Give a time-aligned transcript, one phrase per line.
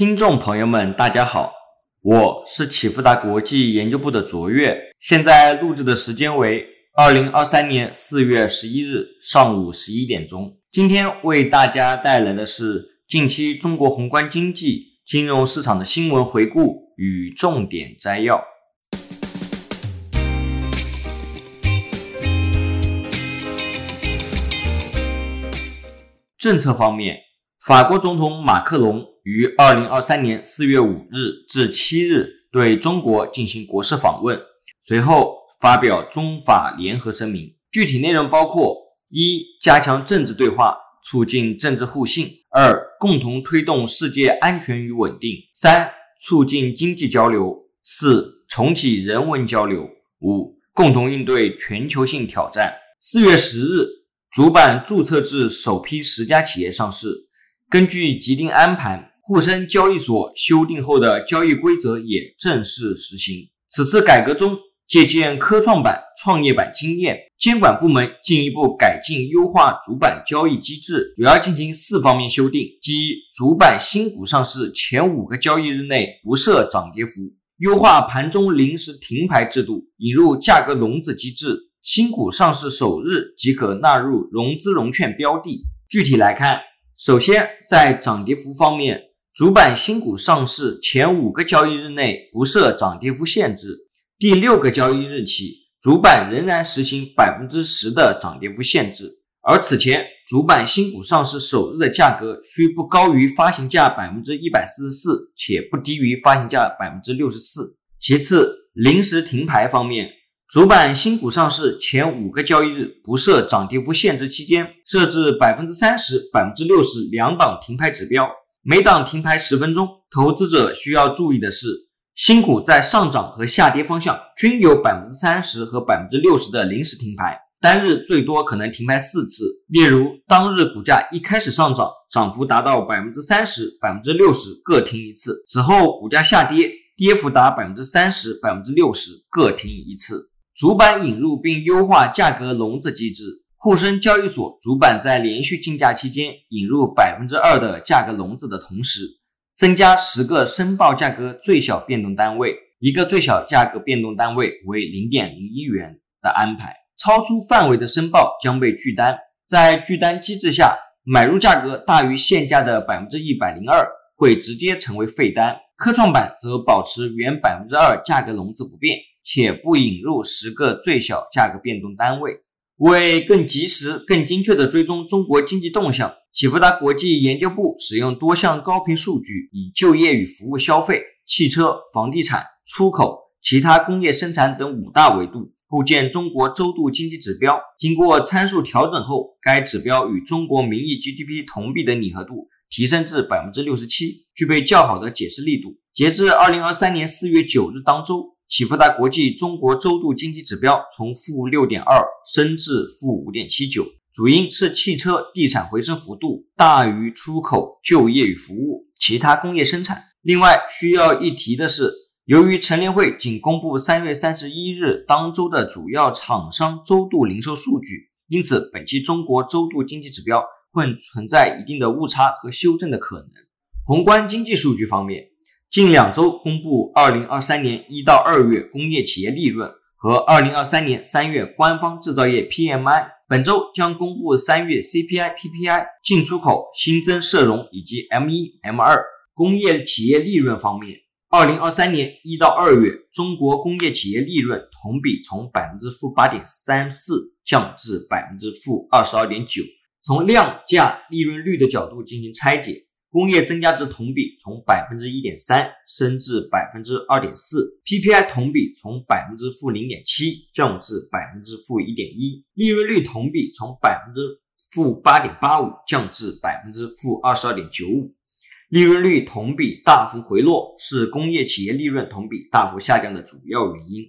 [0.00, 1.52] 听众朋友们，大家好，
[2.00, 10.56] 我是启富达国际研究部的卓越，现在录制的时间为二零二三年四月十一日上午十一点钟。
[10.72, 18.42] 今天为大家带来的是近期中国宏观经济、金融市场的新闻回顾与重点摘要。
[26.38, 27.18] 政策方面，
[27.66, 34.40] 法国总统马克龙于二零二三年四月五日至七日对中国进行国事访问，
[34.82, 38.76] 随后发表中法联合声明，具体内容包括：
[39.08, 45.90] 一、加强政治对话，促进政治互信；二、共同推动世界安全与稳定；三、
[46.22, 49.82] 促进经济交流；四、重启人文交流；
[50.20, 52.74] 五、共同应对全球性挑战。
[53.00, 54.00] 四月十日。
[54.32, 57.08] 主板注册制首批十家企业上市。
[57.68, 63.48] 根据既定安排，沪深交易所修订后的交易规则也正式实行。
[63.68, 77.12] 此次改革中，借鉴科创板、创业板经验，监管部门进一步改进优化主板交易机制，主要进行四方面修订：即主板新股上市前五个交易日内不设涨跌幅，
[77.58, 81.56] 优化盘中临时停牌制度，引入价格笼子机制。
[81.80, 85.62] 新股上市首日即可纳入融资融券标的。
[85.88, 86.60] 具体来看，
[86.96, 89.00] 首先在涨跌幅方面，
[89.32, 93.86] 主板新股上市前五个交易日内不设涨跌幅限制，
[94.18, 99.20] 第六个交易日起，主板仍然实行百分之十的涨跌幅限制。
[99.42, 107.76] 而此前主板新股上市首日的价格需不高于发行价百分之一百四十四，且不低于发行价百分之六十四。
[108.00, 110.10] 其次，临时停牌方面。
[110.48, 118.28] 主板新股上市前五个交易日不设涨跌幅限制期间，设置百分之三十、百分之六十两档停牌指标，
[118.62, 119.88] 每档停牌十分钟。
[120.10, 129.44] 投资者需要注意的是，新股在上涨和下跌方向均有百分之三十和百分之六十的临时停牌，单日最多可能停牌四次。
[129.68, 140.28] 例如，当日股价一开始上涨，涨幅达到百分之三十、百分之六十各停一次；此后股价下跌，跌幅达百分之三十、百分之六十各停一次。
[140.54, 143.24] 主板引入并优化价格笼子机制。
[143.62, 149.02] 沪深交易所主板在连续竞价期间引入百分之二的价格笼子的同时，
[149.54, 156.74] 增加十个申报价格最小变动单位，一个最小价格变动单位为零点零一元的安排。
[156.96, 159.18] 超出范围的申报将被拒单。
[159.46, 165.54] 在拒单机制下，买入价格大于现价的百分之一百零二会直接成为废单。
[165.76, 168.96] 科创板则保持原百分之二价格笼子不变。
[169.22, 172.38] 且不引入十个最小价格变动单位，
[172.80, 187.60] 为更及时、更精确地追踪中国经济动向，启福达国际研究部使用多项高频数据，以就业与服务消费、汽车、房地产、出口、其他工业生产等五大维度构建中国周度经济指标。
[187.78, 195.76] 经过参数调整后，该指标与中国名义 GDP 同比的拟合度提升至百分之六十七，具备较好的解释力度。
[195.92, 198.38] 截至二零二三年四月九日当周。
[198.50, 210.02] 启福达国际中国周度经济指标从负六点二升至负五点七九，主因是汽车、地产回升幅度大于出口、就业与服务、其他工业生产。
[210.22, 211.92] 另外需要一提的是，
[212.24, 223.30] 由于陈联会仅公布三月三十一日当周的主要厂商周度零售数据，因此本期中国周度经济指标会存在一定的误差和修正的可能。
[223.86, 225.29] 宏观经济数据方面。
[225.70, 239.00] 近两周公布二零二三年一到二月工业企业利润和二零二三年三月官方制造业 PMI，本周将公布三月 CPI、PPI、进出口新增社融以及 M 一、M 二。
[239.32, 240.98] 工业企业利润方面，
[241.28, 249.62] 二零二三年一到二月中国工业企业利润同比从百分之负八点三四降至百分之负二十二点九。
[250.02, 252.89] 从量价利润率的角度进行拆解。
[253.10, 264.20] 工业增加值同比从百分之一点三升至百分之二点四，PPI 同比从百分之负零点七降至百分之负一点一，利润率同比从百分之
[264.72, 268.14] 负八点八五降至百分之负二十二点九五。
[268.68, 274.04] 利润率同比大幅回落是工业企业利润同比大幅下降的主要原因。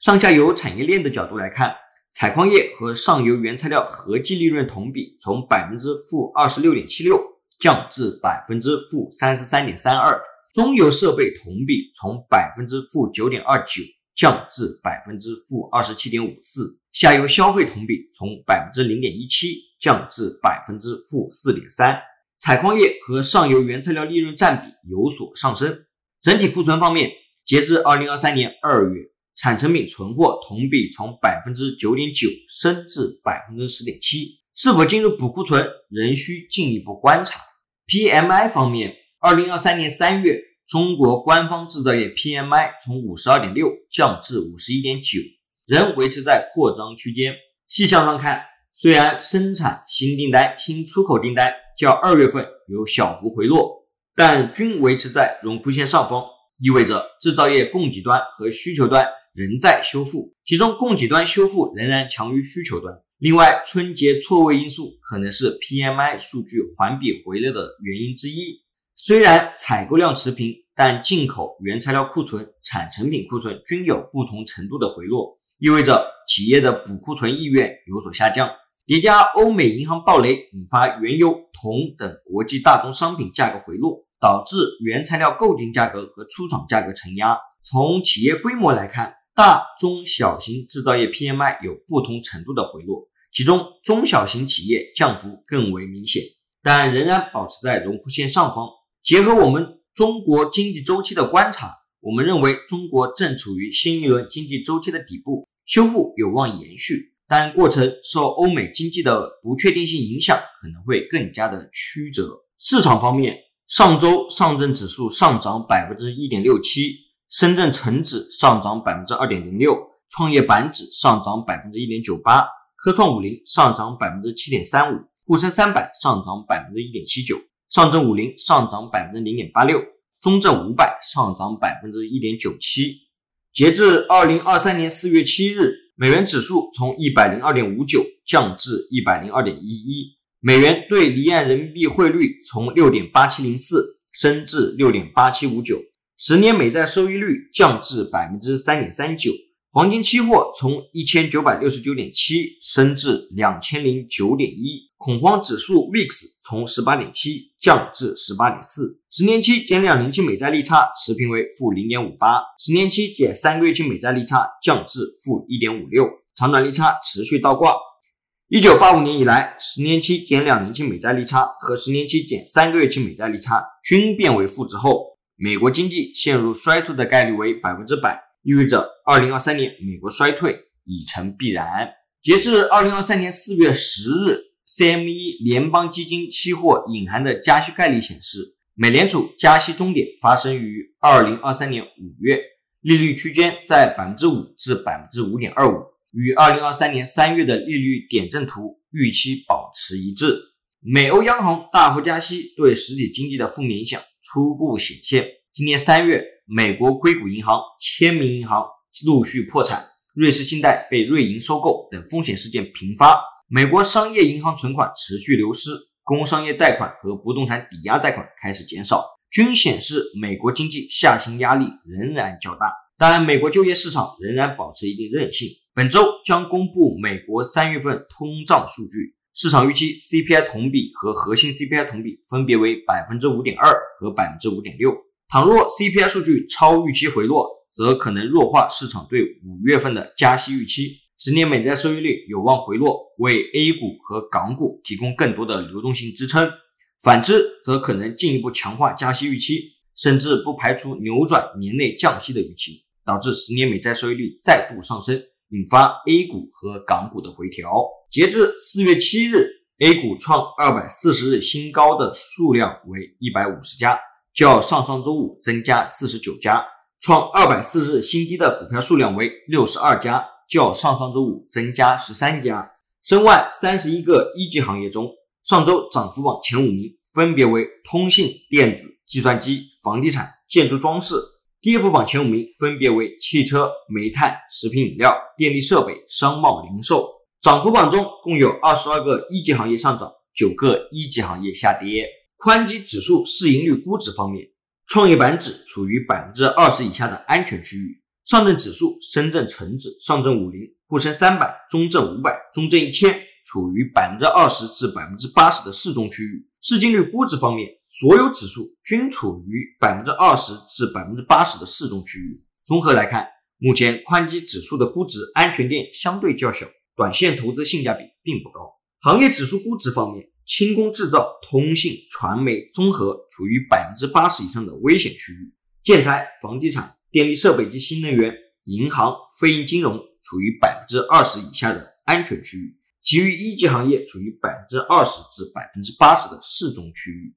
[0.00, 1.74] 上下游产业链的角度来看，
[2.12, 7.20] 采矿业和上游原材料合计利润同比从百分之负二十六点七六。
[7.58, 10.20] 降至百分之负三十三点三二，
[10.52, 13.82] 中游设备同比从百分之负九点二九
[14.14, 22.00] 降至百分之负二十七点五四，下游消费同比从百分之零点一七降至百分之负四点三。
[22.40, 25.84] 采矿业和上游原材料利润占比有所上升。
[26.22, 27.10] 整体库存方面，
[27.44, 29.00] 截至二零二三年二月，
[29.36, 37.38] 产成品存货同比从百分之九点九升至百分之十点七，是否进入补库存仍需进一步观察。
[37.86, 45.20] PMI 方面，二零二三年三月，中国官方制造业 PMI 从五十二点六降至五十一点九，
[45.64, 47.36] 仍维持在扩张区间。
[47.68, 53.86] 细项上看，虽然生产新订单、新出口订单较二月份有小幅回落。
[54.16, 56.24] 但均维持在荣枯线上方，
[56.60, 62.92] 意味着制造业供给端和需求端仍在修复，其中供给端修复仍然强于需求端。
[63.18, 68.62] 另外，春节错位因素可能是 PMI 数据环比回落的原因之一。
[68.94, 78.50] 虽然采购量持平，但进口原材料库存、产成品库存均有不同程度的回落，意味着企业的补库存意愿有所下降。
[78.86, 84.04] 叠加欧美银行暴雷，引发原油、铜等国际大宗商品价格回落。
[84.20, 87.38] 导致原材料购进价格和出厂价格承压。
[87.62, 96.24] 从企业规模来看，大中小型制造业 PMI 有不同程度的回落，其中中小型企业降幅更为明显，
[96.60, 98.66] 但仍然保持在荣枯线上方。
[99.00, 112.40] 结合我们中国经济周期的观察，我们认为中国正处于新一轮经济周期的底部，修复有望延续，但过程受欧美经济的不确定性影响，可能会更加的曲折。
[112.58, 113.36] 市场方面。
[113.68, 116.90] 上周上证指数上涨百分之一点六七，
[117.30, 119.76] 深圳成指上涨百分之二点零六，
[120.10, 122.46] 创业板指上涨百分之一点九八，
[122.76, 127.36] 科创五零上涨百分之七点三五，沪深三百上涨百分之一点七九，
[127.68, 129.78] 上证五零上涨百分之零点八六，
[130.22, 132.94] 中证五百上涨百分之一点九七。
[133.52, 140.16] 截至二零二三年四月七日，美元指数从一百零二点五九降至一百零二点一一。
[140.40, 145.78] 美元对离岸人民币汇率从六点八七零四升至六点八七五九，
[146.20, 149.30] 十年美债收益率降至百分之三点三九，
[149.70, 156.08] 黄金期货从一千九百六十九点七升至两千零九点一，恐慌指数 VIX
[156.44, 166.04] 从十八点七降至十八点四，十年期减两年期美债利差持平为负零点五八，十年期减三个月期美债利差降至负一点五六，
[166.34, 167.76] 长短利差持续倒挂。
[168.48, 175.04] 一九八五年以来，十年期减两年期美债利差和十年期减三个月期美债利差均变为负值后，
[175.40, 180.52] 美国经济陷入衰退的概率为百分之百，意味着二零二三年美国衰退
[180.84, 181.88] 已成必然。
[182.20, 192.40] 截至二零二三年四月十日，CME 联邦基金期货隐含的加息概率显示，美联储加息终点发生于二零二三年五月，
[192.80, 195.84] 利率区间在百分之五至百分之五点二五。
[196.10, 200.36] 与二零二三年三月的利率点阵图预期保持一致。
[200.80, 205.26] 美欧央行大幅加息对实体经济的负面影响初步显现。
[205.54, 208.66] 今年三月，美国硅谷银行、签名银行
[209.06, 213.18] 陆续破产，瑞士信贷被瑞银收购等风险事件频发。
[213.48, 215.70] 美国商业银行存款持续流失，
[216.04, 222.70] 工商业贷款和不动产抵押贷款开始减少，均显示美国经济下行压力仍然较大。
[222.98, 225.48] 但美国就业市场仍然保持一定韧性。
[225.72, 234.92] 本周将公布美国三月份通胀数据，市场预期 CPI 同比和核心 CPI 同比分别为百分之五点二和百分之五点六。
[235.28, 246.50] 倘若 CPI 数据超预期回落，则可能弱化市场对五月份的加息预期，十年美债收益率有望回落，为 A 股和港股提供更多的流动性支撑。
[247.00, 249.60] 反之，则可能进一步强化加息预期，
[249.94, 255.22] 甚至不排除扭转年内降息的预期，导致十年美债收益率再度上升。
[255.50, 257.70] 引发 A 股和港股的回调。
[258.10, 259.46] 截至四月七日
[259.80, 264.00] ，A 股创二百四十日新高的数量为一百五十家，
[264.34, 266.62] 较上上周五增加四十九家；
[267.00, 272.70] 创二百四十日新低的股票数量为六十二家，较上上周五增加十三家。
[273.02, 275.10] 申万三十一个一级行业中，
[275.44, 281.14] 上周涨幅榜前五名分别为通信、电子、计算机、房地产、建筑装饰。
[281.60, 287.17] 跌幅榜前五名分别为汽车、煤炭、食品饮料、电力设备、商贸零售。
[287.40, 292.04] 涨幅榜中共有二十二个一级行业上涨，九个一级行业下跌。
[292.36, 294.44] 宽基指数市盈率估值方面，
[294.88, 306.44] 创业板指处于百分之二十以下的安全区域，上证指数、深圳成指、上证五零、沪深三百、中证五百、中证一千处于百分之二十至百分之八十的适中区域。
[306.60, 312.44] 市净率估值方面，所有指数均处于百分之二十至百分之八十的适中区域。
[312.64, 313.28] 综合来看，
[313.58, 316.66] 目前宽基指数的估值安全垫相对较小，
[316.98, 318.74] 短线投资性价比并不高。
[319.00, 337.32] 行业指数估值方面，轻工制造、通信、传媒、综合处于百分之八十以上的危险区域；建材、房地产、电力设备及新能源、银行、非银金融处于百分之二十以下的安全区域；其余一级行业处于百分之二十至百分之八十的适中区域。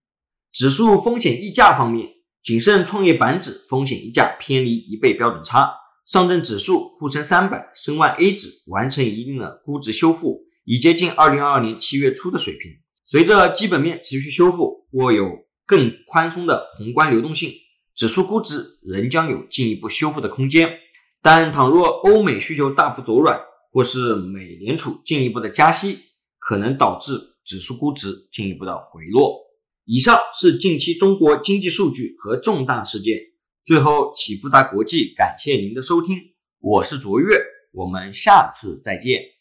[0.52, 2.10] 指数风险溢价方面，
[2.42, 5.72] 谨慎创业板指风险溢价偏离一倍标准差，
[6.12, 12.70] 上证指数、沪深三百、申万 A 指完成一定的估值修复，已接近二零二二年七月初的水平。
[13.06, 15.26] 随着基本面持续修复，或有
[15.66, 17.50] 更宽松的宏观流动性，
[17.96, 20.78] 指数估值仍将有进一步修复的空间。
[21.22, 23.40] 但倘若欧美需求大幅走软，
[23.72, 25.98] 或是美联储进一步的加息，
[26.40, 27.14] 可能导致
[27.46, 29.40] 指数估值进一步的回落。
[29.86, 33.31] 以上是近期中国经济数据和重大事件。
[33.64, 36.18] 最后，启富达国际感谢您的收听，
[36.60, 37.40] 我是卓越，
[37.72, 39.41] 我们下次再见。